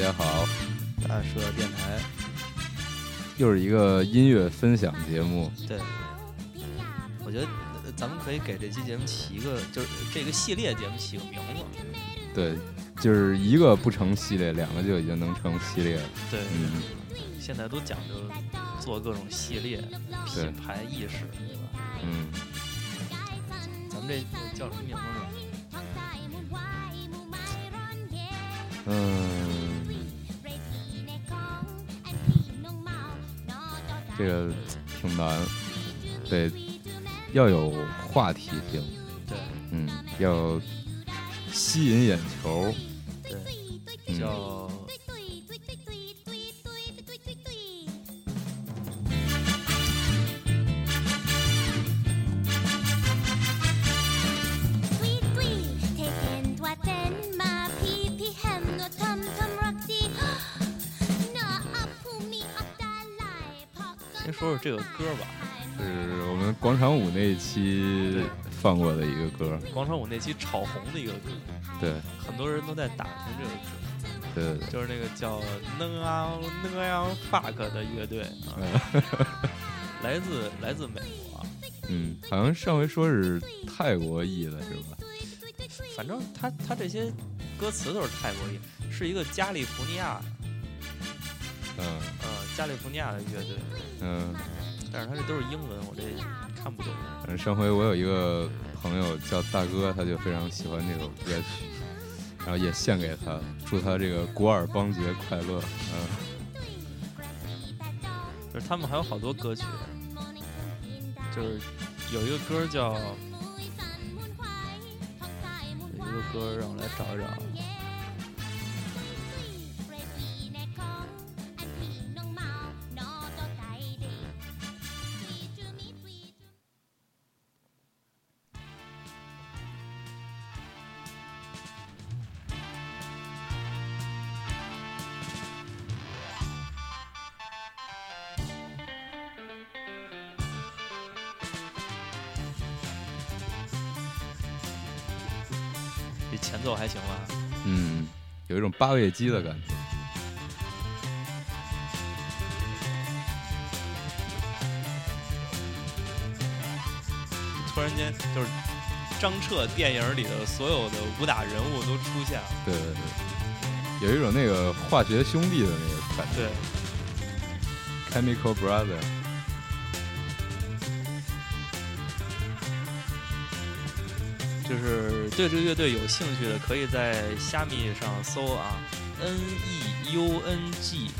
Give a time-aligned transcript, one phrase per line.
[0.00, 0.48] 家好，
[1.06, 2.00] 大社电台，
[3.36, 5.52] 又是一个音乐分享节目。
[5.68, 5.78] 对，
[7.22, 7.46] 我觉得
[7.84, 11.54] 呃咱们可以给这期节目起一个，就是这个系列节目起个名字。
[12.34, 12.56] 对，
[12.98, 16.02] 就是一个不成系列，两个就已经能成系列了。
[16.30, 16.82] 对，嗯，
[17.38, 18.14] 现在都讲究
[18.80, 19.84] 做各种系列，
[20.34, 21.68] 品牌意识，对吧？
[22.04, 22.26] 嗯，
[23.90, 25.26] 咱们这叫什么名字呢？
[28.86, 29.49] 嗯，
[34.20, 34.52] 这个
[35.00, 35.40] 挺难，
[36.28, 36.52] 得
[37.32, 37.72] 要有
[38.06, 38.82] 话题性，
[39.26, 39.38] 对。
[39.70, 40.60] 嗯，要
[41.50, 42.70] 吸引眼球，
[43.22, 43.32] 对，
[44.08, 44.20] 嗯。
[44.20, 44.70] 叫
[64.40, 65.26] 说说这个歌吧。
[65.78, 71.30] 是我们广场舞那一期放过的一个歌，广场舞那期炒红的一个歌，
[71.80, 73.70] 对，很多人都在打听这个歌，
[74.34, 75.40] 对对对，就是那个叫
[75.78, 79.02] n a n a Fuck 的乐队啊，嗯。
[80.02, 81.46] 来自来自美国啊，
[81.88, 84.96] 嗯，好像上回说是泰国裔的是吧？
[85.94, 87.12] 反正他他这些
[87.58, 88.58] 歌词都是泰国裔，
[88.90, 90.20] 是一个加利福尼亚
[91.76, 91.86] 嗯。
[91.86, 92.19] 呃
[92.56, 93.56] 加利福尼亚的乐队，
[94.00, 94.34] 嗯，
[94.92, 96.02] 但是他这都是英文，我这
[96.60, 96.92] 看不懂。
[97.20, 98.48] 反正上回我有一个
[98.82, 101.64] 朋友叫大哥，他就非常喜欢这首歌曲，
[102.40, 105.62] 然后也献给他，祝他这个古尔邦节快乐。
[105.94, 106.06] 嗯，
[108.52, 109.64] 就是他们还有好多歌曲，
[111.34, 111.58] 就是
[112.12, 112.92] 有一个歌叫
[115.96, 117.24] 有一个歌让我来找一找，
[146.40, 147.08] 前奏还行吧？
[147.64, 148.06] 嗯，
[148.48, 149.74] 有一种八位机的感觉。
[157.72, 158.46] 突然间就是
[159.20, 162.82] 张彻电影里的所有的武打人物都出现了，对对
[164.00, 166.50] 对，有一种那个化学兄弟的那个感觉。
[168.10, 169.19] 对，Chemical Brother。
[175.40, 178.76] 对这个乐队有兴趣的，可以在虾米上搜啊
[179.22, 181.10] ，N E U N G，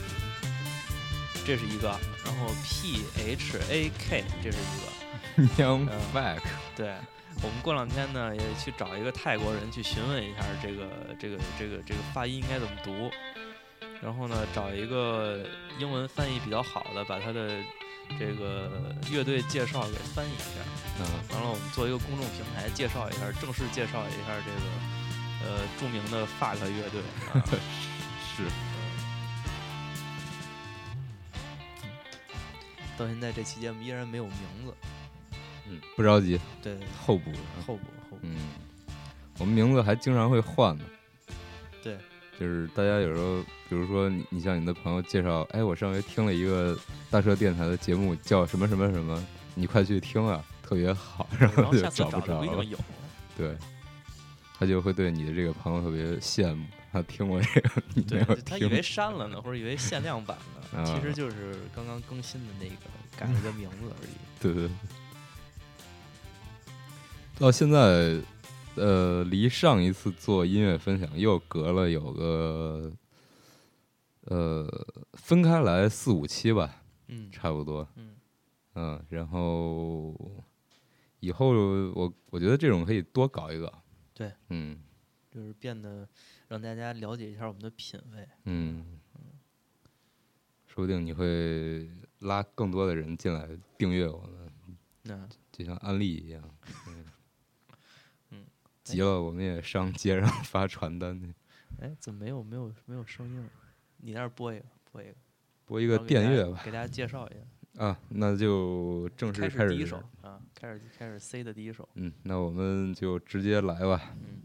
[1.46, 1.88] 这是一个，
[2.22, 5.56] 然后 P H A K 这是一个。
[5.64, 6.40] Young 嗯 Back，
[6.76, 6.92] 对，
[7.36, 10.86] 我们过两天呢也去找一个泰国人去询问一下这个
[11.18, 13.10] 这个这个这个发音应该怎么读，
[14.02, 15.44] 然后呢找一个
[15.78, 17.62] 英文翻译比较好的，把他的
[18.18, 20.44] 这个乐队介绍给翻译一下。
[20.98, 24.60] 嗯，完了，我们做一个公众平台，介绍一下，正式介绍一下这个
[25.44, 27.00] 呃著名的 FUCK 乐队
[27.32, 27.44] 啊。
[28.36, 28.44] 是，
[32.98, 34.34] 到现在这期节目依然没有名
[34.66, 34.74] 字，
[35.68, 37.30] 嗯，不着急，对，后补。
[37.66, 38.50] 后补后补，嗯，
[39.38, 40.84] 我们名字还经常会换呢。
[41.82, 41.98] 对，
[42.40, 46.74] 就是大家有时候，比如说你，你向你的朋友介绍，哎，我上回听了一个
[47.10, 49.22] 大车电台的节目，叫什么什么什么，
[49.54, 52.42] 你快去听啊，特别好，然然后就找找不着。
[53.36, 53.54] 对，
[54.58, 58.64] 他就会对你的这个朋友特别羡慕，他听过这个，你没对有，他以。
[58.64, 60.38] 为删了呢，或者以为限量版
[60.72, 62.76] 的， 啊其实就是刚刚更新的那个
[63.18, 64.10] 改了个名字而已。
[64.40, 64.70] 对对对。
[67.38, 68.18] 到现在，
[68.80, 72.90] 呃，离上一次做音乐分享又隔了有个，
[74.22, 74.66] 呃，
[75.12, 77.86] 分开来四五期吧，嗯差不多。
[77.96, 78.16] 嗯，
[78.74, 80.16] 嗯，然后
[81.20, 81.50] 以后
[81.94, 83.70] 我我觉得这种可以多搞一个。
[84.14, 84.80] 对，嗯
[85.30, 86.08] 就是变得
[86.48, 88.26] 让大家了解一下我们的品味。
[88.44, 88.98] 嗯，
[90.66, 91.90] 说不定你会
[92.20, 94.50] 拉更多的人进来订阅我们，
[95.02, 96.42] 那就像安利一样。
[96.66, 97.04] 嗯嗯，
[98.90, 101.32] 急了我们也上街上发传单去，
[101.80, 103.48] 哎，怎么没有没有没有声音了？
[103.98, 105.14] 你那儿播一个，播一个，
[105.66, 106.60] 播一个电乐吧。
[106.64, 107.40] 给大家介绍一下。
[107.84, 111.88] 啊，那就正式开开始始第一首啊，开始开始 C 的第一首。
[111.94, 114.12] 嗯，那我们就直接来吧。
[114.16, 114.42] 嗯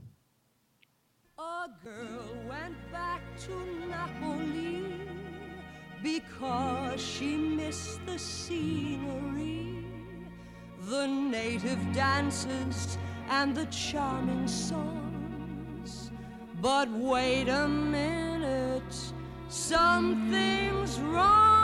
[1.38, 3.54] ，A girl went back to
[3.90, 4.86] Nahu
[6.04, 9.84] because she missed the scenery,
[10.88, 13.00] the native dances,
[13.30, 16.12] and the charming songs.
[16.62, 18.96] But wait a minute,
[19.50, 21.62] something's wrong.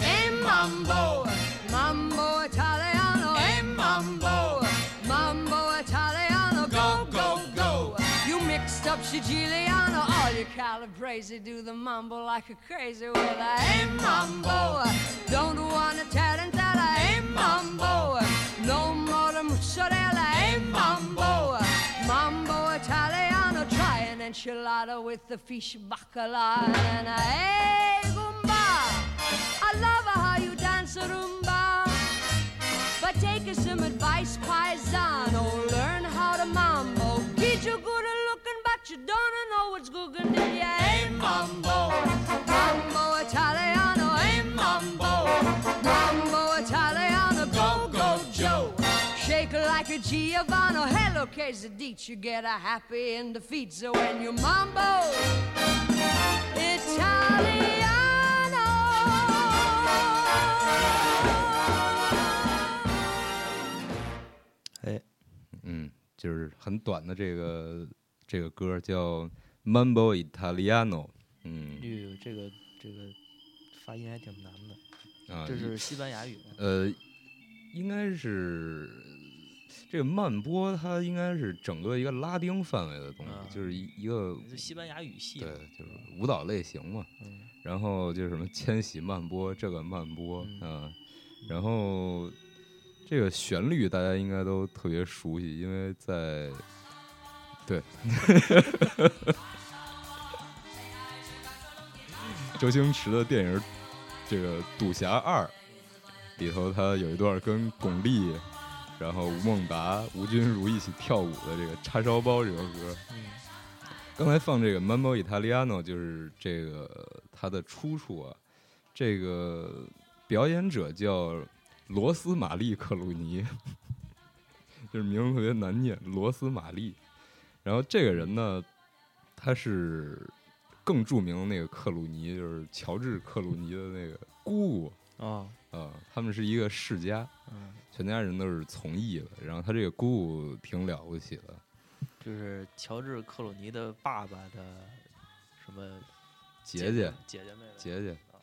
[0.00, 1.26] Hey, mambo,
[1.70, 4.60] mambo Italiano, hey, mambo,
[5.06, 7.96] mambo Italiano, go, go, go.
[8.26, 10.46] You mixed up Siciliano, all you
[10.94, 14.84] Calabrese do the mambo like a crazy with I hey, mambo.
[15.30, 18.20] Don't want a I ain't mambo.
[18.64, 21.58] No more than mozzarella, hey, mambo.
[22.06, 28.66] Mambo Italiano, try an enchilada with the fish bacala and a hey, gumba.
[29.62, 31.90] I love how you dance a rumba.
[33.00, 35.70] But take some advice, paisano.
[35.72, 37.20] Learn how to mambo.
[37.36, 37.83] Get you good at looking,
[38.83, 40.31] but you don't know what's cooking.
[40.31, 40.77] Did ya?
[40.77, 41.91] Hey, mambo.
[42.47, 44.15] Mambo Italiano.
[44.15, 45.27] Hey, mambo.
[45.83, 47.45] Mambo Italiano.
[47.47, 48.73] Go, go, Joe.
[49.17, 50.93] Shake like a Giovanni.
[50.93, 52.07] Hello, Quesadilla.
[52.07, 53.73] You get a happy in the feet.
[53.73, 55.11] So when you mambo,
[56.55, 57.89] Italiano.
[64.81, 65.01] 哎，
[65.63, 67.85] 嗯，就是很短的这个
[68.34, 69.30] 这个歌叫
[69.64, 71.08] Mambo Italiano，
[71.44, 71.80] 嗯。
[71.80, 72.50] 哟，这个
[72.82, 73.08] 这个
[73.84, 76.42] 发音还挺难的，啊，这是西班牙语吗？
[76.58, 76.92] 呃，
[77.74, 78.90] 应该是
[79.88, 83.46] 这个慢波，它应该是整个一个拉丁范围的东西，啊。
[83.54, 87.06] 就是一一个这西班牙语系对，，就是舞蹈类型嘛。
[87.22, 87.38] 嗯。
[87.62, 90.60] 然后就是什么千禧慢波，这个慢波，嗯。
[90.60, 90.92] 嗯，
[91.48, 92.28] 然后
[93.06, 96.50] 这个旋律大家应该都特别熟悉，因为在
[97.66, 97.82] 对
[102.58, 103.60] 周星驰的电影
[104.28, 105.44] 这个《赌侠二》
[106.38, 108.34] 里头，他有一段跟巩俐，
[108.98, 112.96] 然后吴孟达、吴君如一起跳舞的这个叉烧包这首歌。
[113.12, 113.24] 嗯
[114.16, 116.88] 刚才放这个 Mambo Italiano 就是这个
[117.32, 118.32] 它的出处啊，
[118.94, 119.84] 这个
[120.28, 121.34] 表演者叫
[121.88, 123.44] 罗斯玛丽克鲁尼，
[124.92, 126.94] 就是名字特别难念，罗斯玛丽。
[127.64, 128.62] 然后这个人呢，
[129.34, 130.30] 他是
[130.84, 134.92] 更著名的那个克鲁尼，就是乔治克鲁尼的那个姑姑
[135.24, 139.26] 哦，啊、他们是一个世家，嗯，全家人都是从艺的。
[139.44, 141.54] 然后他这个姑姑挺了不起的，
[142.20, 144.86] 就是乔治克鲁尼的爸爸的
[145.64, 145.98] 什么
[146.62, 148.36] 姐姐姐姐妹妹姐姐啊，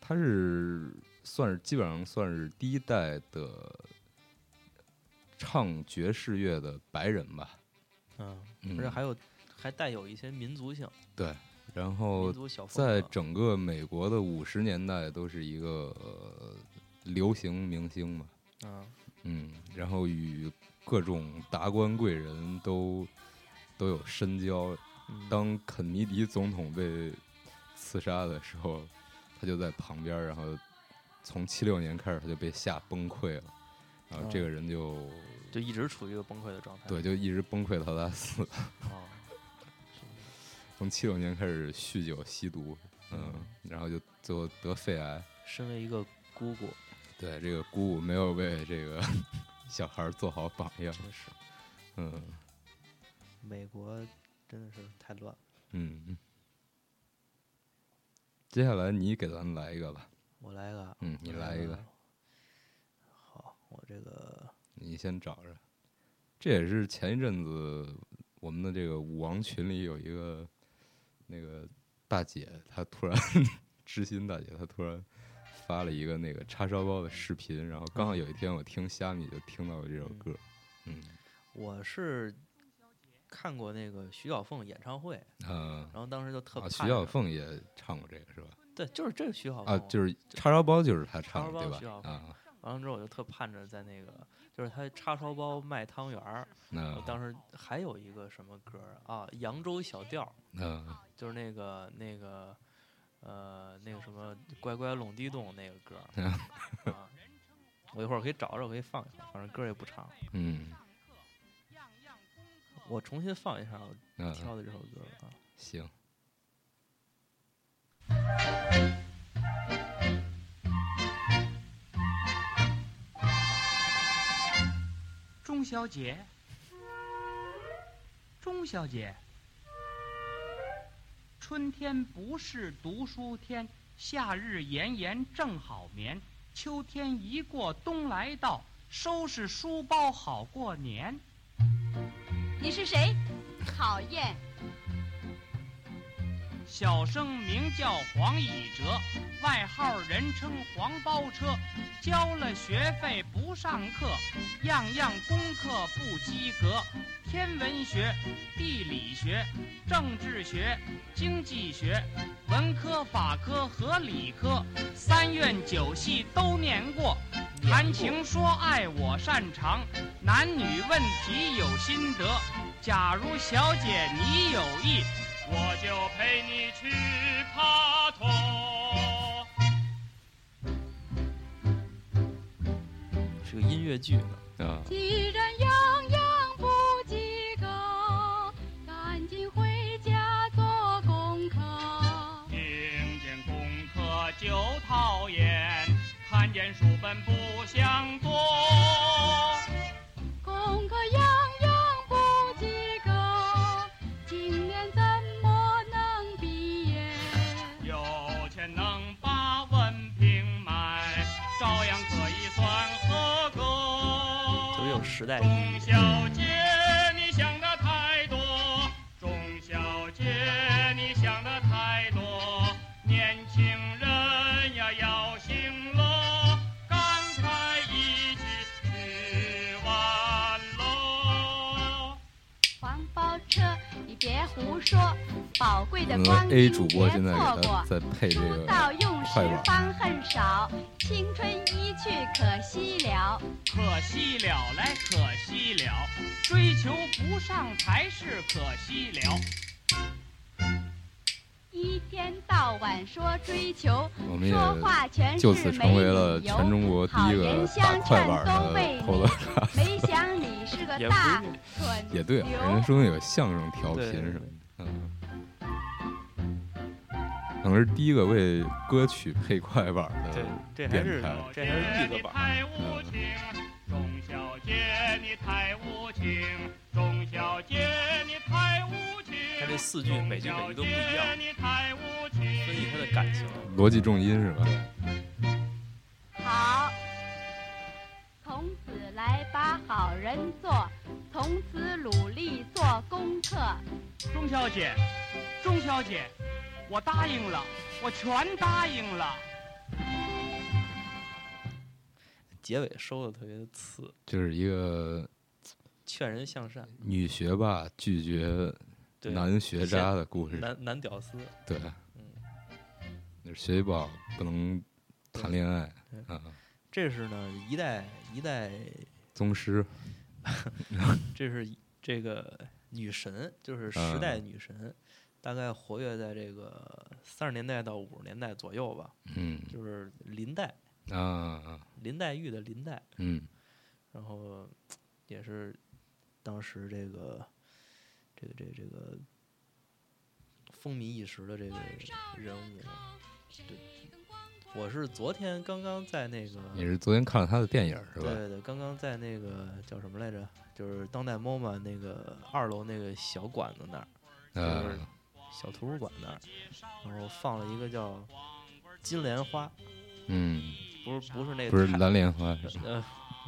[0.00, 3.70] 他是算是基本上算是第一代的
[5.36, 7.55] 唱爵士乐的白人吧，
[8.18, 9.16] 嗯，嗯而且还有
[9.56, 11.34] 还带有一些民族性，对，
[11.74, 12.32] 然后
[12.68, 16.56] 在整个美国的五十年代都是一个、呃
[17.04, 18.26] 流行明星嘛，
[18.64, 18.86] 嗯。
[19.22, 20.50] 嗯，然后与
[20.84, 23.06] 各种达官贵人都
[23.78, 24.76] 都有深交。
[25.08, 25.28] 嗯。
[25.28, 27.12] 当肯尼迪总统被
[27.76, 28.82] 刺杀的时候，
[29.40, 30.42] 他就在旁边，然后
[31.22, 33.44] 从七六年开始他就被吓崩溃了，
[34.08, 34.96] 然后这哦个人就、
[35.50, 36.88] 就一直处于一个崩溃的状态。
[36.88, 38.42] 对，就一直崩溃到他死，
[38.90, 39.02] 哦，
[40.76, 42.76] 从七六年开始酗酒吸毒，
[43.12, 45.22] 嗯，然后就最后得肺癌。
[45.46, 46.68] 身为一个姑姑，
[47.18, 49.00] 对，这个姑姑没有为这个
[49.70, 51.30] 小孩做好榜样，真是
[51.96, 52.22] 嗯
[53.40, 54.04] 美国
[54.48, 55.38] 真的是太乱了。
[55.70, 56.16] 嗯。
[58.48, 60.08] 接下来你给咱们来一个吧，
[60.40, 61.78] 我来一个，嗯，你来一个。
[63.10, 65.56] 好，我这个你先找着。
[66.38, 67.86] 这也是前一阵子
[68.40, 70.46] 我们的这个舞王群里有一个
[71.26, 71.66] 那个
[72.06, 73.18] 大姐，她突然
[73.84, 75.04] 知心大姐，她突然
[75.66, 80.32] 发了一个那个叉烧包的视频，然后刚好有一天我听虾米就听到了这首歌，
[80.84, 81.02] 嗯。
[81.54, 82.32] 我是
[83.28, 85.18] 看过那个徐小凤演唱会，
[85.48, 88.48] 嗯然后当时就特啊，徐小凤也唱过这个是吧？
[88.74, 94.12] 对，就是这个徐小凤啊，就是叉烧包就是她唱的对吧啊，完了之后我就特盼着在那个，
[94.56, 100.82] 就是他叉烧包卖汤圆儿， 那我当时还有一个什么歌儿啊，扬州小调儿，那
[101.14, 102.56] 就是那个那个
[103.20, 107.08] 呃那个什么乖乖隆地咚那个歌儿啊，
[107.92, 110.66] 我一会儿可以找找，可以放一放，反正歌儿也不长，嗯。
[112.88, 114.32] 我重新放一下我嗯。
[114.32, 115.28] 挑的这首歌啊。
[115.56, 115.86] 行，
[125.66, 126.16] 小小姐，
[128.40, 129.12] 钟小姐，
[131.40, 133.66] 春天不是读书天，
[133.98, 136.22] 夏日炎炎正好眠，
[136.54, 141.18] 秋天一过冬来到，收拾书包好过年。
[142.62, 143.16] 你是谁？
[143.76, 144.36] 讨厌！
[146.64, 148.84] 小生名叫黄以哲，
[149.42, 151.56] 外号人称黄包车。
[152.02, 154.06] 交了学费不上课，
[154.64, 156.82] 样样功课不及格。
[157.30, 158.14] 天文学、
[158.54, 159.42] 地理学、
[159.88, 160.78] 政治学、
[161.14, 162.04] 经济学、
[162.48, 164.62] 文科、法科和理科，
[164.94, 167.16] 三院九系都念过。
[167.62, 169.80] 谈情说爱我擅长，
[170.20, 172.28] 男女问题有心得。
[172.82, 175.02] 假如小姐你有意。
[175.48, 176.92] 我就陪你去
[177.54, 178.45] 爬托。
[183.56, 184.66] 是个音乐剧呢。
[184.66, 186.22] 啊，既然样样
[186.58, 186.66] 不
[187.08, 187.16] 及
[187.58, 187.66] 格，
[188.86, 190.62] 赶紧回家做
[191.06, 191.56] 功课。
[192.50, 192.60] 听
[193.20, 193.56] 见功
[193.94, 194.48] 课就
[194.86, 195.86] 讨厌，
[196.28, 197.32] 看见书本不
[197.66, 198.18] 想
[215.26, 215.80] 时代意钟。
[215.80, 216.44] 小姐，
[217.16, 218.38] 你想的太多。
[219.18, 219.28] 钟
[219.60, 220.22] 小姐，
[220.94, 222.64] 你想的太多。
[223.02, 223.64] 年轻
[223.98, 226.96] 人呀，要醒了，赶
[227.42, 227.44] 快
[227.90, 228.42] 一起
[228.84, 232.16] 去玩喽。
[232.80, 233.60] 黄包车，
[234.06, 234.96] 你别胡说，
[235.58, 237.08] 宝贵的光阴别错过。
[237.88, 241.65] 在配这个到用时快板方恨少，青春
[242.46, 243.40] 可惜了。
[243.74, 245.92] 可惜了来，可惜了，
[246.44, 249.36] 追求不上才是可惜了。
[251.72, 259.28] 一天到晚说追求，我们也说话全就是此没成为了理由全中国第好一个打人相快劝都板 的为头你。
[259.74, 261.42] 没想你是个大
[261.76, 264.40] 蠢也对啊，人家说那有相声调频对什么
[264.78, 264.86] 的，嗯，
[267.66, 270.40] 可能是第一个为歌曲配快板的，
[270.72, 271.36] 这还是电台。
[271.52, 272.38] 这还是绿你个板儿。
[272.38, 273.20] 太无情，
[273.90, 276.46] 钟小姐你太无情，
[276.94, 277.88] 钟小姐
[278.24, 279.34] 你太无情。
[279.58, 282.66] 它这四句每句每句都不一样钟小姐你太无情。
[282.66, 283.44] 分析他的感情。
[283.76, 284.64] 逻辑重音是吧？
[286.44, 286.92] 好，
[288.44, 290.88] 从此来把好人做，
[291.32, 293.56] 从此努力做功课。
[294.32, 294.94] 钟小姐，
[295.64, 296.22] 钟小姐，
[296.88, 297.64] 我答应了，
[298.02, 299.34] 我全答应了。
[302.62, 305.28] 结尾收的特别的次，就是一个
[306.04, 308.72] 劝人向善，女学霸拒绝，
[309.30, 311.76] 男学渣的故事，男男屌丝，对，
[312.14, 312.24] 嗯，
[313.44, 314.82] 就是学习不好不能
[315.32, 315.92] 谈恋爱。
[316.26, 316.40] 啊，
[316.90, 318.70] 这是呢一代一代，
[319.34, 319.84] 宗师。
[321.34, 321.68] 这是
[322.00, 322.56] 这个
[322.90, 324.94] 女神，就是时嗯代女神，
[325.46, 330.74] 大概活跃在这个三十年代到五十年代左右吧，嗯就是林黛，
[331.10, 333.46] 啊啊林黛玉的林黛，嗯
[334.10, 334.68] 然后
[335.28, 335.72] 也是
[336.42, 337.46] 当时这个
[338.34, 339.16] 这个这个这个
[340.72, 341.76] 风靡一时的这个
[342.36, 342.80] 人物。
[343.68, 343.76] 对，
[344.74, 348.22] 我是昨天刚刚在那个，你是昨天看了他的电影是吧？
[348.22, 350.44] 对对对，刚刚在那个叫什么来着？
[350.74, 354.08] 就是当代 MoMA 那个二楼那个小馆子那儿，
[354.52, 355.08] 就是啊
[355.60, 356.38] 小图书馆那儿，
[357.04, 358.22] 然后放了一个叫
[359.02, 359.70] 金莲花，
[360.26, 362.84] 嗯，不是不是那个不是蓝莲花是吧？
[362.84, 363.04] 呃，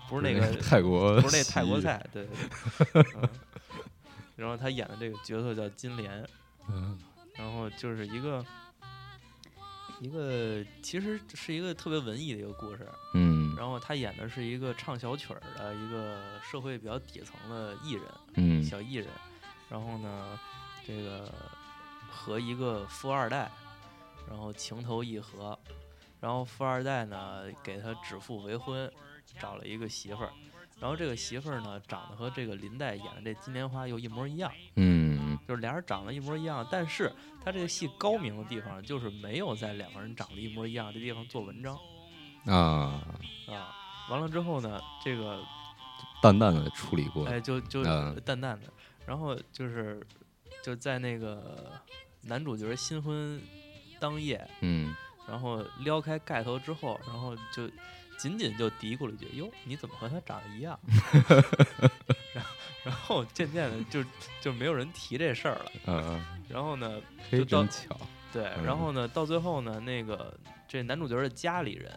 [0.08, 3.12] 不是那个泰国，不是那泰国，菜，对对对。
[3.14, 3.28] 嗯
[4.36, 6.24] 然后他演的这个角色叫金莲，
[6.68, 6.96] 嗯
[7.36, 8.44] 然后就是一个
[10.00, 12.88] 一个其实是一个特别文艺的一个故事。
[13.14, 19.08] 嗯然后他演的是一个唱小曲儿的一个社会比较底层的艺人，嗯小艺人。
[19.68, 20.38] 然后呢，
[20.86, 21.34] 这个
[22.18, 23.50] 和一个富二代，
[24.28, 25.58] 然后情投意合。
[26.20, 28.92] 然后富二代呢给他指腹为婚，
[29.38, 30.30] 找了一个媳妇儿。
[30.80, 36.66] 然后这个媳妇儿呢长得和这个林黛演的这金莲花又一模一样，嗯就是俩人长得一模一样。
[36.70, 37.12] 但是
[37.44, 41.78] 他这个戏高明的地方就是没有在两个人长得一模一样的地方做文章
[42.46, 43.02] 啊，
[43.48, 43.74] 啊。
[44.10, 45.44] 完了之后呢，这个
[46.22, 48.66] 淡淡的处理过，哎，就就嗯淡淡的，
[49.04, 50.04] 然后就是
[50.64, 51.72] 就在那个
[52.22, 53.40] 男主角新婚
[54.00, 54.94] 当夜，嗯
[55.28, 57.70] 然后撩开盖头之后，然后就
[58.16, 60.78] 仅仅就嘀咕了一句：“哟，你怎么和他长得一样？”
[62.34, 62.50] 然后
[62.84, 64.02] 然后渐渐的就
[64.40, 65.72] 就没有人提这事儿了。
[65.86, 68.00] 嗯，然后呢，就到真巧，
[68.32, 70.34] 对，嗯然后呢，到最后呢，那个
[70.66, 71.92] 这男主角的家里人，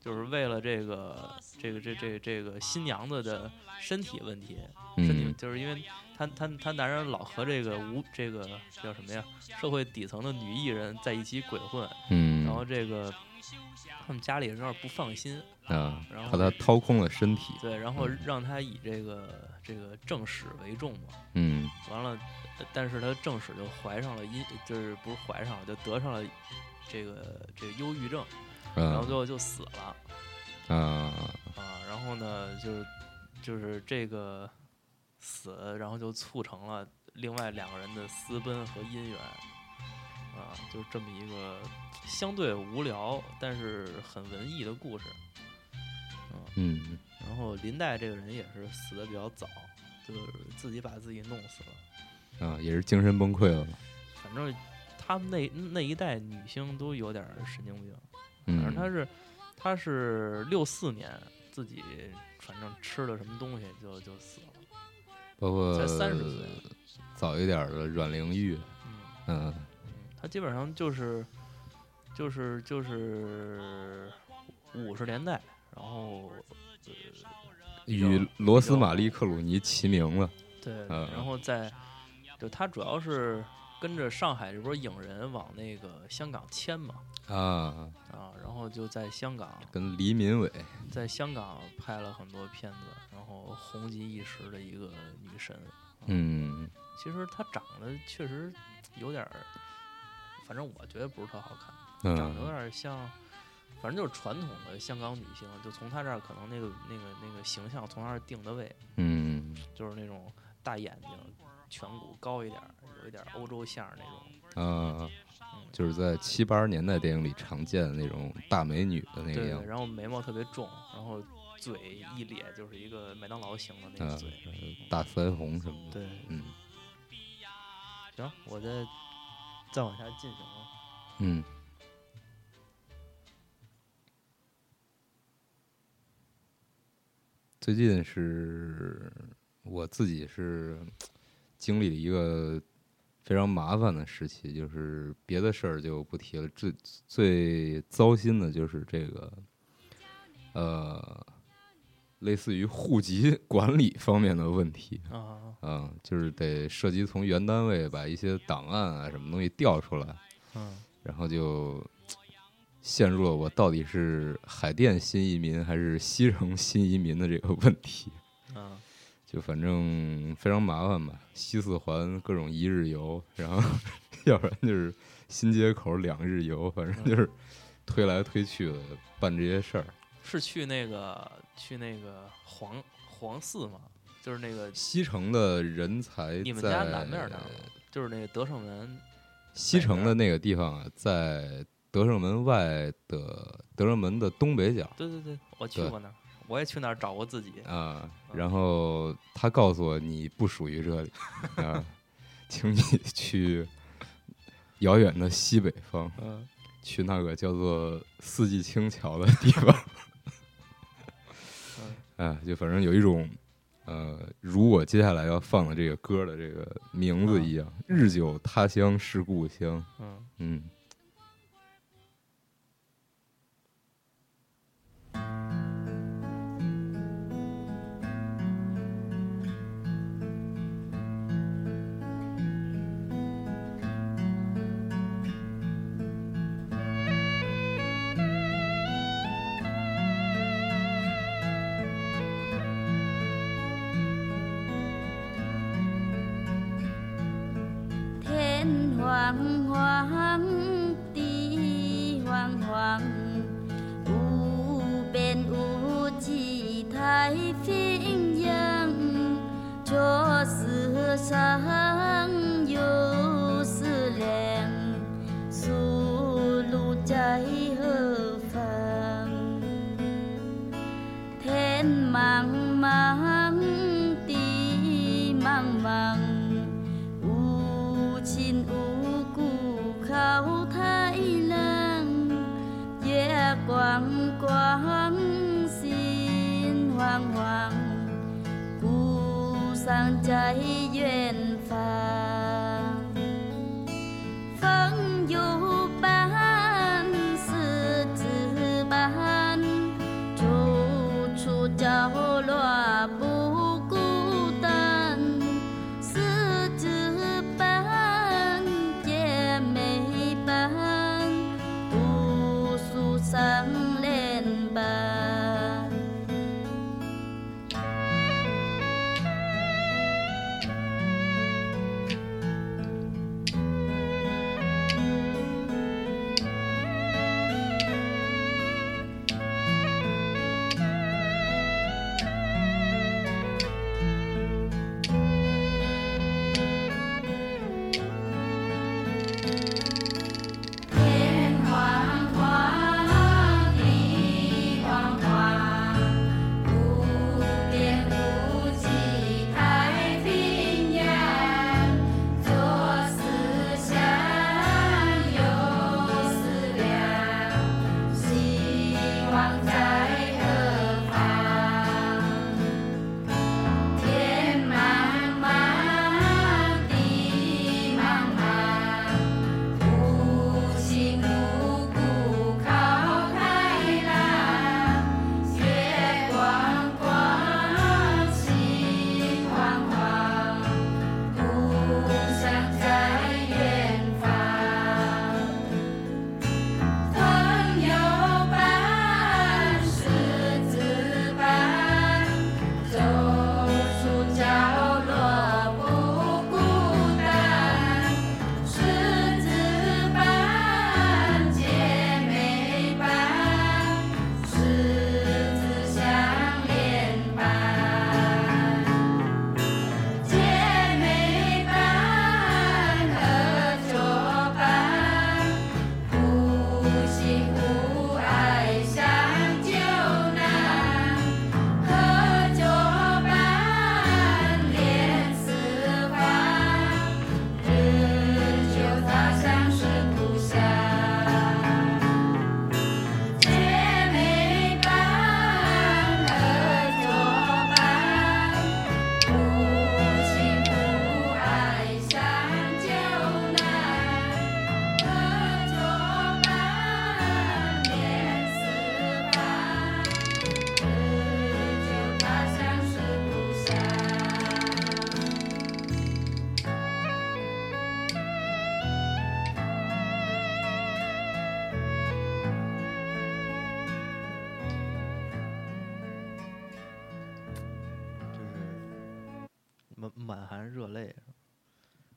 [0.00, 1.30] 就是为了这个
[1.60, 4.58] 这个这这这个新娘子的身体问题，
[4.96, 5.34] 身体嗯。
[5.36, 5.82] 就是因为
[6.16, 8.48] 他他他男人老和这个无这个
[8.82, 9.24] 叫什么呀，
[9.60, 13.12] 社会底层的女艺人在一起鬼混，嗯，然后这个
[14.06, 18.18] 他们家里人有点不放心，啊，然后怕他掏空了身体，对，然后嗯。
[18.24, 21.68] 让他以这个这个正史为重嘛，嗯。
[21.90, 22.10] 完了，
[22.58, 26.22] 呃但是他正史就怀上了阴，就是不是怀上了，就得上了
[26.88, 28.24] 这个这个忧郁症，
[28.74, 29.96] 然后啊最后就死了
[30.68, 30.76] 啊，
[31.56, 31.80] 啊。
[31.88, 32.86] 然后呢，就是
[33.42, 34.48] 就是这个
[35.18, 39.18] 死，然后就促成了另外两个人的私奔和姻缘
[40.36, 41.60] 啊，就是这么一个
[42.06, 45.08] 相对无聊但是很文艺的故事。
[46.30, 49.46] 啊嗯然后林黛这个人也是死的比较早，
[50.06, 50.20] 就是
[50.56, 52.46] 自己把自己弄死了。
[52.46, 53.78] 啊，也是精神崩溃了吧，
[54.22, 54.54] 反正
[54.96, 57.94] 他们那那一代女星都有点儿神经病。
[58.56, 59.08] 反嗯，正他是
[59.56, 61.10] 他是六四年
[61.50, 61.82] 自己
[62.38, 64.46] 反正吃了什么东西就就死了。
[65.38, 66.46] 包括才30岁
[67.14, 69.54] 早一点儿的阮玲玉，嗯，嗯
[70.20, 71.24] 她基本上就是
[72.14, 74.12] 就是就是
[74.74, 75.40] 五十年代，
[75.74, 76.30] 然后
[76.84, 76.92] 呃
[77.86, 80.30] 与罗斯玛丽克鲁尼齐名了，
[80.62, 81.72] 对，嗯然后在
[82.38, 83.42] 就他主要是
[83.80, 86.94] 跟着上海这波影人往那个香港迁嘛
[87.26, 90.52] 啊，啊，然后就在香港跟黎民伟，
[90.90, 92.78] 在香港拍了很多片子，
[93.10, 94.90] 然后红极一时的一个
[95.22, 95.58] 女神。
[96.06, 98.52] 嗯其实她长得确实
[98.96, 99.30] 有点儿，
[100.46, 101.52] 反正我觉得不是特好
[102.02, 102.98] 看，长得有嗯点儿像，
[103.80, 110.30] 反正就是传统的香港女星，就从她这儿可能那个那个那个形象从她这儿定的位，嗯就是那种
[110.62, 111.10] 大眼睛，
[111.70, 114.14] 颧骨高一点儿，有一点欧洲相儿那种。
[114.64, 115.08] 啊，
[115.38, 121.22] 嗯，就是在七八十年代电影里常见的那种大美女的那个样子，然后眉毛特别重，然后
[121.56, 124.32] 嘴一咧就是一个麦当劳型的那啊个嘴。，
[124.88, 126.42] 大腮红什么的，对，嗯
[128.16, 128.68] 行，我再
[129.72, 130.66] 再往下进行啊。
[131.20, 131.44] 嗯
[137.60, 139.12] 最近是
[139.62, 140.80] 我自己是
[141.58, 142.60] 经历了一个
[143.30, 146.74] 非常麻烦的时期，就是别的事儿就不提了，最
[147.06, 149.32] 最糟心的就是这个，
[150.52, 151.26] 呃，
[152.18, 155.00] 类似于户籍 管理方面的问题。
[155.08, 160.16] 啊，嗯，就是得涉及从原单位把一些档案啊什么东西调出来，
[160.56, 161.80] 嗯然后就
[162.82, 168.10] 陷入了我到底是海淀新移民还是西城新移民的这个问题。
[168.56, 168.76] 嗯
[169.32, 173.62] 就反正非常麻烦吧，西四环各种一日游，然后
[174.26, 174.92] 要不然就是
[175.28, 177.30] 新街口两日游，反正就是
[177.86, 178.78] 推来推去的
[179.20, 179.84] 办这些事儿。
[180.24, 183.80] 是去那个去那个黄黄寺吗？
[184.20, 187.46] 就是那个西城的人才你们家南面那儿吗？
[187.90, 188.98] 就是那个德胜门。
[189.54, 196.14] 西城的那个地方啊，在德胜门外的德胜门的东北角对对对，我去过那儿，
[196.50, 197.52] 我也去那儿找过自己。
[197.60, 198.10] 啊。
[198.32, 201.12] 然后他告诉我你不属于这里
[201.56, 201.84] 啊，
[202.48, 202.80] 请你
[203.14, 203.66] 去
[204.80, 206.46] 遥远的西北方，嗯，
[206.82, 209.74] 去那个叫做四季青桥的地方。
[211.80, 213.28] 嗯哎，就反正有一种。
[213.86, 219.84] 呃，如我接下来要放的这个歌的这个名字一样，日久他乡是故乡。
[219.98, 220.62] 嗯嗯，
[287.50, 287.72] 惶惶，
[288.80, 290.54] 故乡在
[290.92, 291.34] 远
[291.68, 291.76] 方。
[291.78, 292.09] 风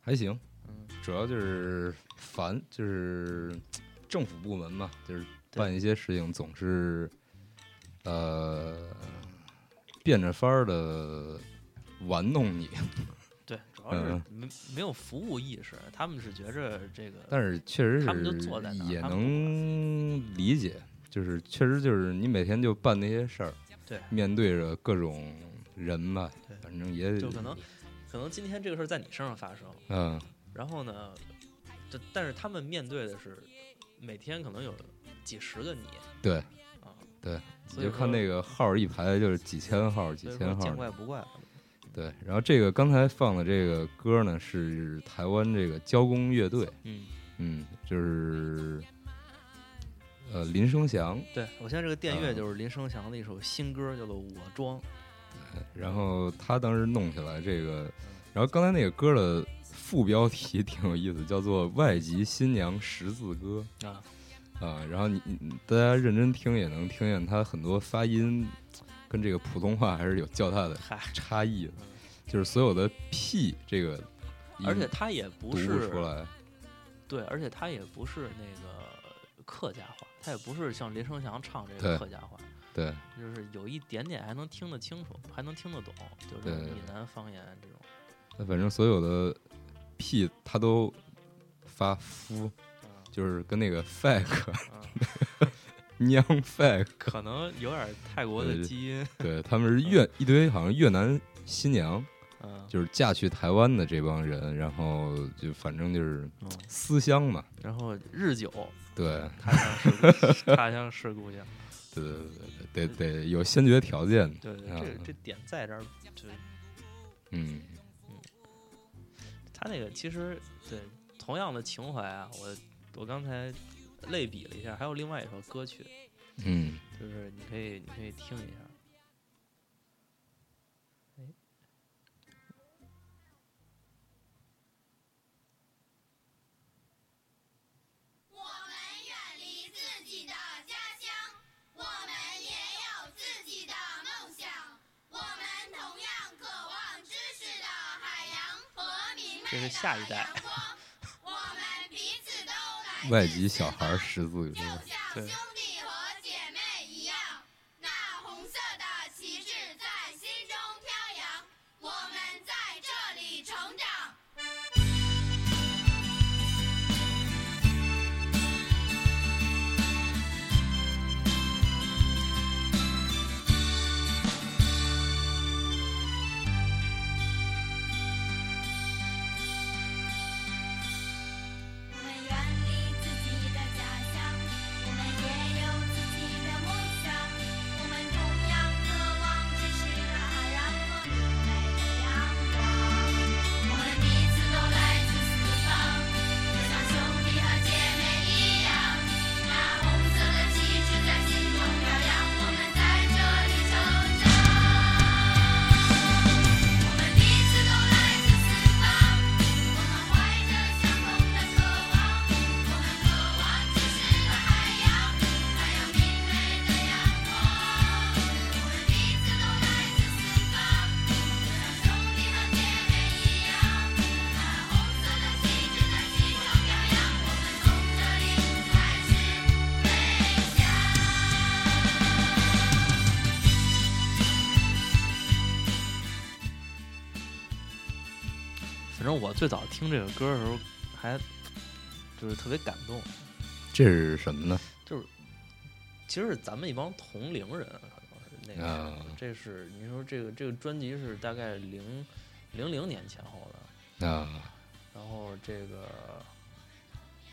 [0.05, 0.37] 还行，
[0.67, 3.57] 嗯，主要就是烦，就是
[4.09, 7.09] 政府部门嘛，就是办一些事情总是
[8.03, 8.75] 呃
[10.03, 11.39] 变着法儿的
[12.05, 12.69] 玩弄你，
[13.45, 14.23] 对，主 要是嗯。
[14.29, 20.75] 没没有服务意识，他们是觉着这个，但是确实他们就是坐在那儿也能理解，
[21.09, 23.53] 就是确实就是你每天就办那些事儿，
[23.85, 25.33] 对面对着各种
[25.75, 26.29] 人吧，
[26.61, 27.55] 反正也就可能
[28.13, 30.21] 可能今天这个事儿在你身上发生，嗯
[30.53, 31.15] 然后呢，
[31.89, 33.41] 这但是他们面对的是
[33.99, 34.71] 每天可能有
[35.23, 35.81] 几十个你
[36.21, 36.35] 对
[36.79, 37.41] 啊，对，
[37.75, 41.27] 你就看那个号儿一排就是几千号几千号见怪不怪了。
[41.91, 47.07] 对，然后这个刚才放的这个歌呢，是台湾这个交工乐队，嗯，
[47.39, 48.79] 嗯，就是
[50.31, 54.77] 呃林生祥，对我现在这个电乐嗯就是林生祥的一首新歌，叫做《我装》。
[55.73, 57.89] 然后他当时弄起来这个，
[58.33, 64.01] 然后刚才那个歌的副标题挺有意思，叫做《外籍新娘十字歌啊，》
[64.65, 68.47] 啊，然后你你大家认真听也能听见他很多发音
[69.07, 70.79] 跟这个普通话还是有较大的，
[71.13, 71.87] 差异的嗯，
[72.27, 74.01] 就是所有的 p 这个
[74.63, 76.25] 而且他也不是出来，
[77.07, 82.37] 对，而且他也不是那个客家话，他也不是像林生祥唱这个客家话，
[82.73, 82.93] 对。
[83.17, 87.77] 就是有一点点还能听得清楚，还能听得懂，就是闽南方言这种。
[88.37, 89.35] 那反正所有的
[89.95, 90.91] 屁他都
[91.65, 92.51] 发夫，
[92.83, 95.47] 嗯就是跟那个 fake 嗯，
[96.07, 99.07] 娘 fake， 可能有点泰国的基因。
[99.19, 102.03] 对他们是越一堆好像越南新娘，
[102.41, 108.51] 嗯，就是嫁去台湾的这帮人，然后就反正就是嗯思乡嘛，然后日久
[108.95, 111.45] 对他乡是故他乡是故乡，
[111.93, 112.13] 对对
[112.73, 115.81] 对对，得得有先决条件，对对，啊这这点在这儿，
[116.15, 116.27] 就
[117.31, 117.61] 嗯
[119.53, 120.37] 他那个其实
[120.69, 120.79] 对
[121.17, 122.55] 同样的情怀啊，我
[122.95, 123.53] 我刚才
[124.09, 125.85] 类比了一下，还有另外一首歌曲，
[126.43, 128.57] 嗯，就是你可以你可以听一下。
[149.83, 150.53] 下一代阳光。
[151.23, 155.27] 我们彼此都来外籍小孩儿识字就歌，像对
[239.23, 240.59] 我最早听这个歌的时候，
[240.97, 241.17] 还
[242.21, 243.01] 就是特别感动，
[243.71, 244.59] 这是什么呢？
[244.83, 245.05] 就是
[246.09, 252.05] 其实是咱们一帮同龄人，可能是那个时候啊这是你说这个这个专辑是大概零
[252.51, 253.49] 零零年前后
[253.97, 254.43] 的，啊，
[254.93, 255.87] 然后这个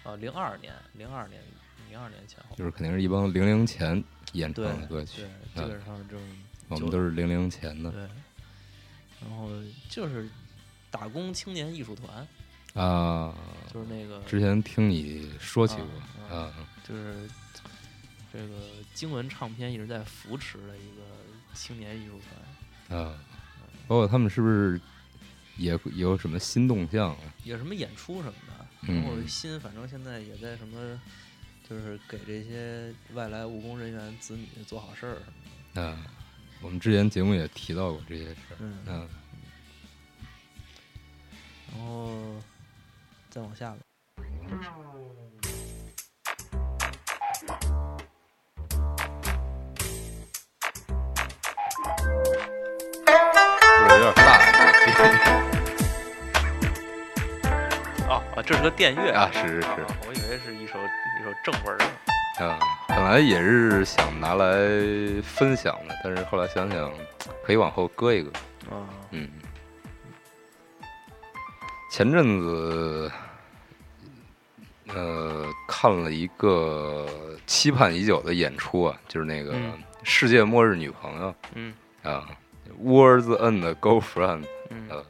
[0.04, 1.42] 啊零二年零二年
[1.88, 4.00] 零二年前后，就是肯定是一帮零零前
[4.34, 6.22] 演唱的歌曲对，，基嗯本上这种
[6.68, 8.00] 我们都是零零前的对，
[9.20, 9.50] 然后
[9.88, 10.30] 就是
[10.90, 12.26] 打工青年艺术团，
[12.74, 13.34] 啊。
[13.72, 15.86] 就是那个之前听你说起啊
[16.28, 16.52] 过啊，
[16.86, 17.30] 就是
[18.32, 18.54] 这个
[18.94, 21.02] 经文唱片一直在扶持的一个
[21.54, 22.20] 青年艺术
[22.88, 23.16] 团，啊，
[23.86, 24.80] 包括他们是不是
[25.56, 27.18] 也有什么新动向啊？
[27.44, 28.96] 有什么演出什么的，嗯。
[28.96, 31.00] 然后新反正现在也在什么，
[31.68, 35.32] 就是给这些外来务工人员子女做好事儿什么
[35.74, 35.82] 的。
[35.82, 36.06] 啊，
[36.60, 38.56] 我们之前节目也提到过这些事儿。
[38.58, 39.08] 嗯，嗯，
[41.72, 42.10] 然后
[43.30, 43.76] 再往下吧。
[53.88, 54.38] 有点大
[58.42, 59.30] 这是个电乐啊？
[59.32, 61.84] 是是是啊我以为是一首一首正文呢。
[62.40, 64.46] 啊，本来也是想拿来
[65.22, 66.90] 分享的，但是后来想想，
[67.44, 68.30] 可以往后搁一搁。
[68.70, 69.30] 啊，嗯，
[71.90, 73.10] 前阵子，
[74.94, 77.04] 呃，看了一个
[77.46, 79.72] 期盼已久的演出啊，就是那个《嗯
[80.04, 81.74] 世界末日女朋友》嗯
[82.04, 82.28] 啊，
[82.80, 84.42] 《World's and Girlfriend》。
[84.70, 85.04] 嗯呃，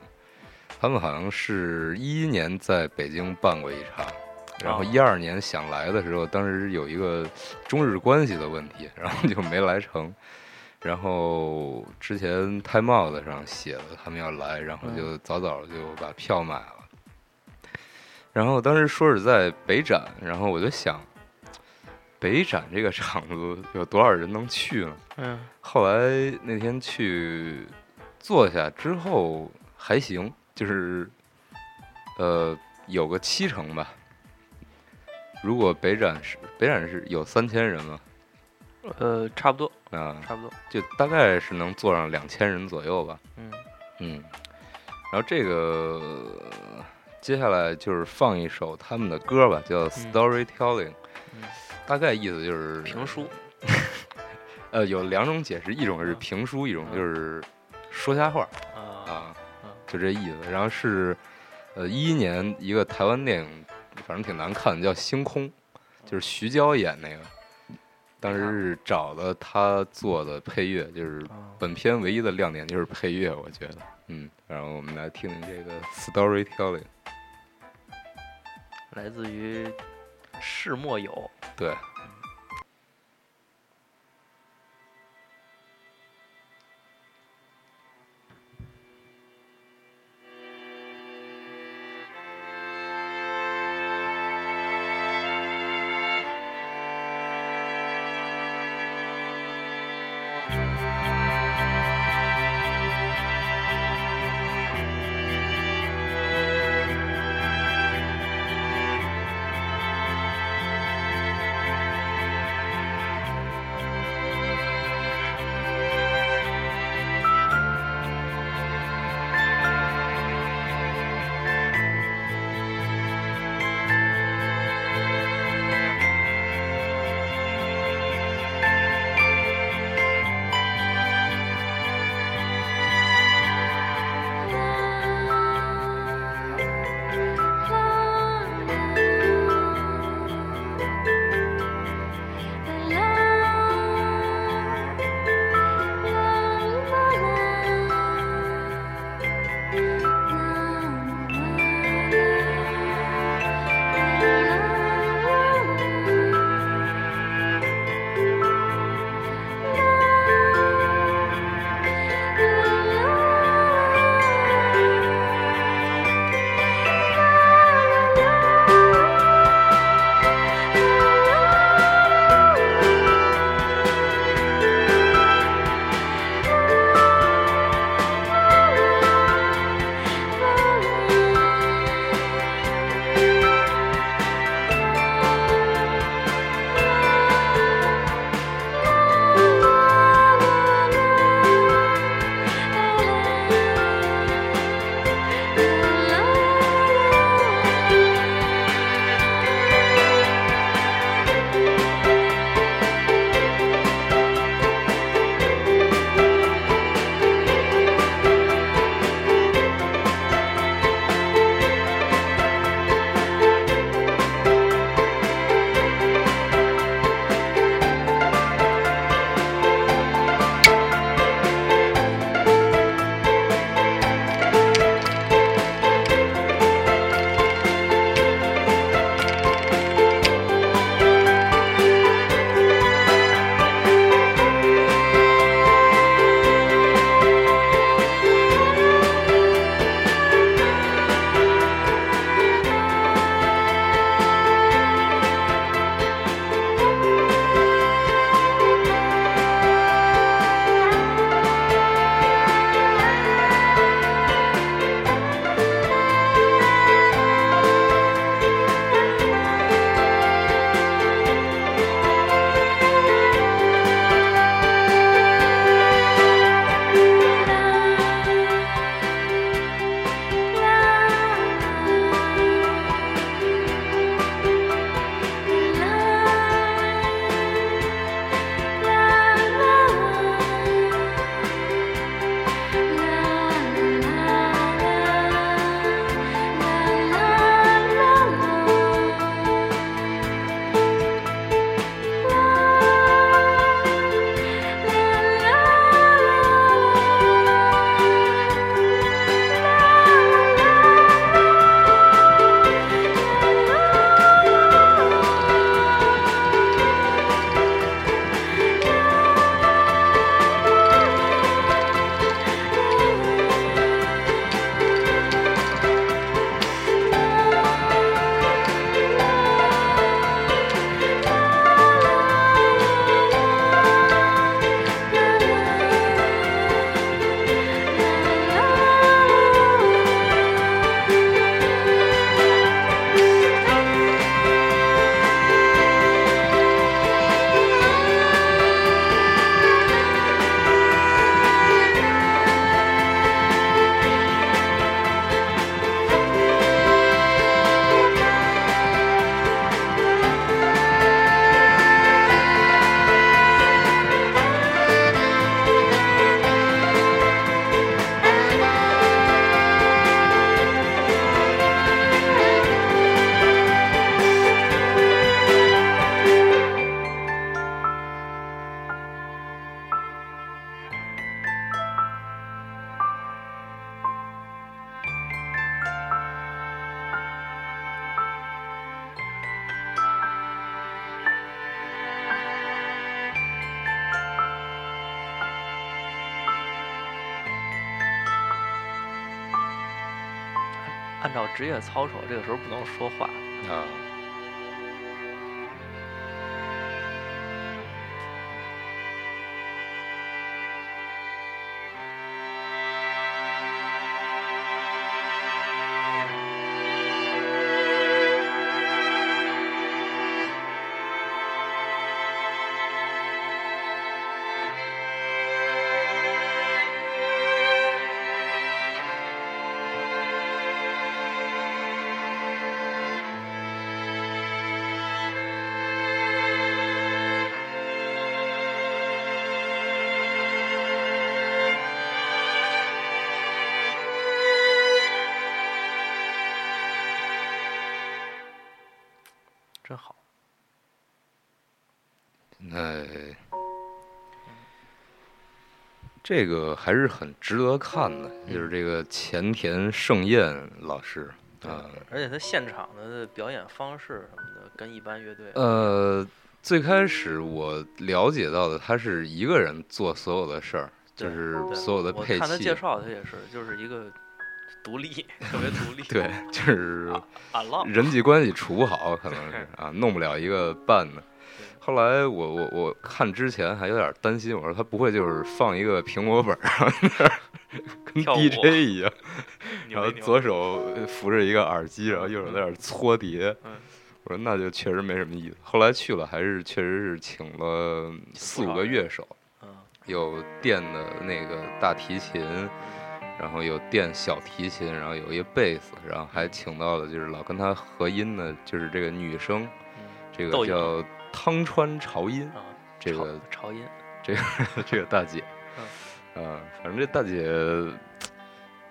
[0.80, 4.06] 他们好像是一一年在北京办过一场，
[4.64, 7.28] 然后哦一二年想来的时候，当时有一个
[7.68, 10.12] 中日关系的问题，然后就没来成。
[10.82, 16.76] 然后之前 Time Out 上写了他们要来，然后就早早就把票买了。
[18.32, 21.00] 然后当时说是在北展，然后我就想，
[22.18, 24.96] 北展这个场子有多少人能去呢？
[25.16, 26.08] 嗯后来
[26.42, 27.66] 那天去
[28.18, 31.08] 坐下之后还行，就是
[32.18, 33.88] 呃有个七成吧。
[35.42, 37.98] 如果北展是北展是有三千人嘛，
[38.98, 40.50] 呃，差不多啊，差不多。
[40.70, 43.18] 就大概是能坐上两千人左右吧。
[43.36, 43.52] 嗯
[43.98, 44.24] 嗯，
[45.12, 46.32] 然后这个
[47.20, 50.94] 接下来就是放一首他们的歌吧，叫 Storytelling，、
[51.34, 51.42] 嗯
[51.86, 53.26] 大概意思就是评书。
[54.70, 57.42] 呃，有两种解释，一种是评书，一种就是
[57.90, 59.34] 说瞎话啊啊。
[59.88, 60.50] 就这意思。
[60.50, 61.16] 然后是
[61.74, 63.64] 呃一一年一个台湾电影，
[64.06, 65.48] 反正挺难看的，叫《星空》，
[66.06, 67.18] 就是徐娇演那个。
[68.20, 73.78] 当时是找了他做的配乐，就是啊本片唯一的亮点就是配乐，我觉得，
[74.08, 74.30] 嗯。
[74.46, 76.84] 然后我们来听听这个 storytelling，
[78.90, 79.66] 来自于
[80.40, 81.30] 世末友。
[81.56, 81.74] 对。
[391.80, 393.28] 操守，这个时候不能说话。
[393.68, 393.84] 啊，
[446.30, 451.28] 这个还是很值得看的，就是这个前田圣彦老师
[451.62, 456.24] 啊，而且他现场的表演方式什么的，跟一般乐队呃，
[456.62, 464.04] 最开始我了解到的，他是一个人做所有的事儿，就是所有的配我看他，介绍，他也是，就是一个
[464.82, 465.08] 独立，
[465.40, 466.02] 特别独立。
[466.08, 467.12] 对，就是。
[467.86, 471.22] 人际关系处不好，可能是 啊，弄不了一个伴呢。
[471.78, 477.32] 后来我我我看之前还有点担心，我说他不会就是放一个苹果本儿，然后那儿
[478.04, 479.12] 跟 DJ 一样，
[479.88, 483.54] 然后左手扶着一个耳机，然后右手在那儿搓碟。
[483.64, 483.72] 嗯
[484.24, 485.56] 我说那就确实没什么意思。
[485.62, 489.26] 后来去了，还是确实是请了四五个乐手，
[489.62, 489.68] 嗯
[490.04, 492.44] 有电的那个大提琴，
[493.40, 499.62] 然后有电小提琴，然后有一个贝斯，然后还请到了就是老跟他合音的，就是这个女生，
[499.96, 502.60] 嗯这个叫汤川朝音，啊，
[502.98, 503.82] 这个朝音，
[504.22, 504.40] 这个
[504.84, 505.42] 这个大姐，
[506.34, 507.48] 啊，反正这大姐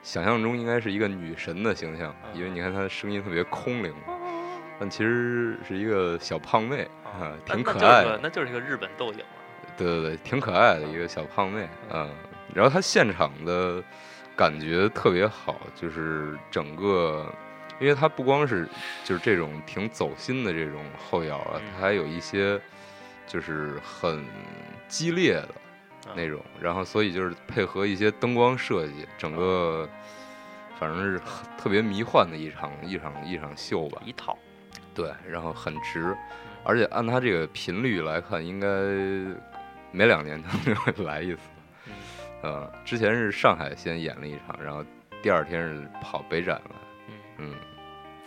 [0.02, 3.94] 想象中应该是一个女神的形象，因为你看她的声音特别空灵，
[4.80, 9.26] 但其实是一个小胖妹啊，挺可爱的，那就是一个日本斗影嘛。
[9.78, 12.10] 对对对，挺可爱的一个小胖妹啊。
[12.54, 13.84] 然后她现场的
[14.40, 17.30] 感觉特别好，就是整个，
[17.78, 18.66] 因为它不光是
[19.04, 22.58] 就是这种挺走心的这种后摇啊，它还有一些
[23.28, 24.24] 就是很
[24.88, 25.50] 激烈的。
[26.10, 29.88] 啊那种，然后所以就是配合一些灯光设计，整个
[30.80, 34.02] 反正是很特别迷幻的一场一场一场秀吧。
[34.06, 34.36] 一套，
[34.96, 36.16] 对，然后很值，
[36.64, 38.68] 而且按它这个频率来看，应该
[39.92, 41.42] 每两年他们就会来一次。
[42.42, 44.84] 嗯呃，之前是上海先演了一场，然后
[45.22, 46.72] 第二天是跑北展了。
[47.08, 47.56] 嗯，嗯，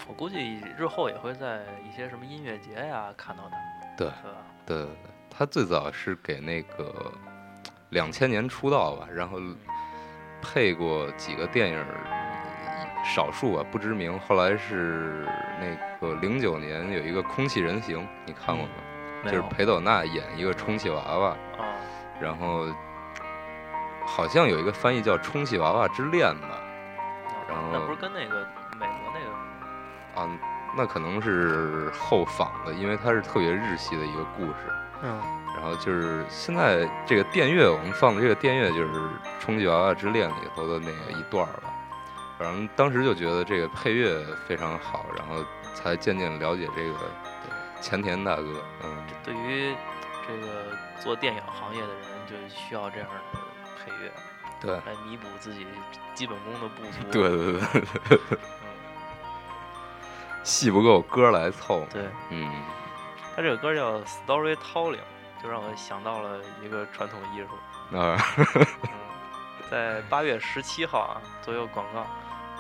[0.07, 3.57] 我估计日后也会在一些什么音乐节呀看到他，
[3.97, 4.09] 对？
[4.67, 7.13] 对对对，他最早是给那个
[7.91, 9.39] 两千年出道吧，然后
[10.43, 11.85] 配过几个电影，
[13.05, 14.19] 少数啊不知名。
[14.21, 15.27] 后来是
[15.59, 18.73] 那个零九年有一个《空气人形》，你看过吗？
[19.25, 21.77] 就是裴斗娜演一个充气娃娃，啊，
[22.21, 22.67] 然后
[24.07, 26.59] 好像有一个翻译叫《充气娃娃之恋》吧。
[27.49, 28.47] 然后那不是跟那个
[28.79, 30.39] 美国那个啊，
[30.77, 34.73] 那可能是后仿的，因为它是特别日系的一个故事。
[35.03, 35.21] 嗯
[35.55, 38.89] 然后就是现在这个电乐，我们放的这个电乐就是
[39.39, 41.69] 《充气娃娃之恋》里头的那个一段儿吧。
[42.39, 45.45] 反正当时就觉得这个配乐非常好，然后
[45.75, 46.95] 才渐渐了解这个
[47.83, 48.65] 前田大哥。
[48.83, 49.77] 嗯，对于
[50.27, 53.39] 这个做电影行业的人，就需要这样的
[53.85, 54.13] 配乐
[54.61, 55.67] 对，来弥补自己
[56.15, 57.03] 基本功的不足。
[57.11, 58.69] 对对对，嗯，
[60.45, 61.85] 戏不够歌来凑。
[61.91, 62.63] 对，嗯，
[63.35, 65.01] 他这个歌叫 Storytelling，
[65.43, 67.99] 就让我想到了一个传统艺术。
[67.99, 68.17] 啊，
[68.57, 68.67] 嗯，
[69.71, 72.07] 在八月十七号啊，做一个广告。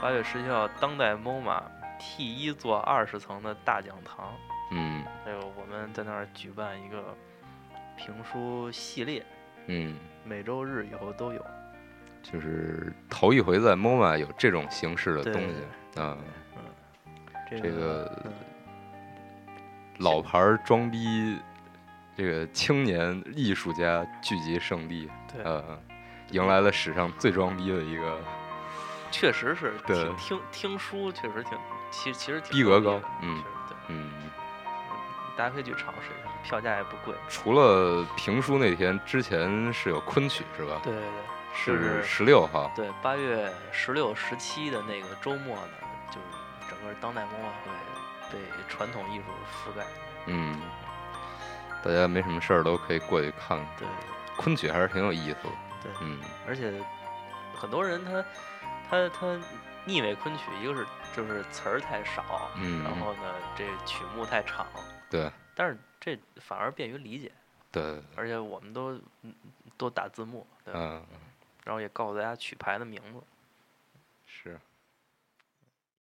[0.00, 1.62] 八月十七号，当代 MoMA
[2.00, 4.34] T 一座二十层的大讲堂，
[4.72, 7.16] 嗯还有我们在那儿举办一个
[7.96, 9.24] 评书系列，
[9.68, 11.44] 嗯，每周日以后都有。
[12.22, 16.16] 就是头一回在 MoMA 有这种形式的东西啊，
[17.50, 18.32] 这这个嗯
[19.98, 21.38] 老牌儿装逼，
[22.16, 25.78] 这个青年艺术家聚集圣地，对，呃，
[26.30, 28.18] 迎来了史上最装逼的一个
[29.10, 31.58] 确实是对听听听书，确实挺，
[31.90, 34.10] 其其实挺逼格高嗯对，嗯。
[35.36, 37.14] 大家可以去尝试一下，票价也不贵。
[37.28, 40.80] 除了评书那天，之前是有昆曲是吧？
[40.82, 41.12] 对对对，
[41.54, 42.70] 是十六号。
[42.74, 45.72] 对，八月十六、十七的那个周末呢，
[46.10, 46.26] 就是
[46.68, 49.84] 整个当代文化会被传统艺术覆盖。
[50.26, 50.60] 嗯，
[51.82, 53.66] 大家没什么事儿都可以过去看看。
[53.78, 53.88] 对
[54.36, 55.50] 昆曲还是挺有意思的。
[55.82, 56.72] 对，嗯而且
[57.54, 58.24] 很多人他
[58.88, 59.40] 他他
[59.84, 64.66] 腻味昆曲，一个是就是词儿太少，嗯然后呢这曲目太长，
[65.12, 67.30] 对但是这反而便于理解，
[67.70, 69.32] 对对对，而且我们都嗯
[69.76, 73.18] 都打字幕，对然后也告诉大家曲牌的名字。
[73.18, 73.31] 是。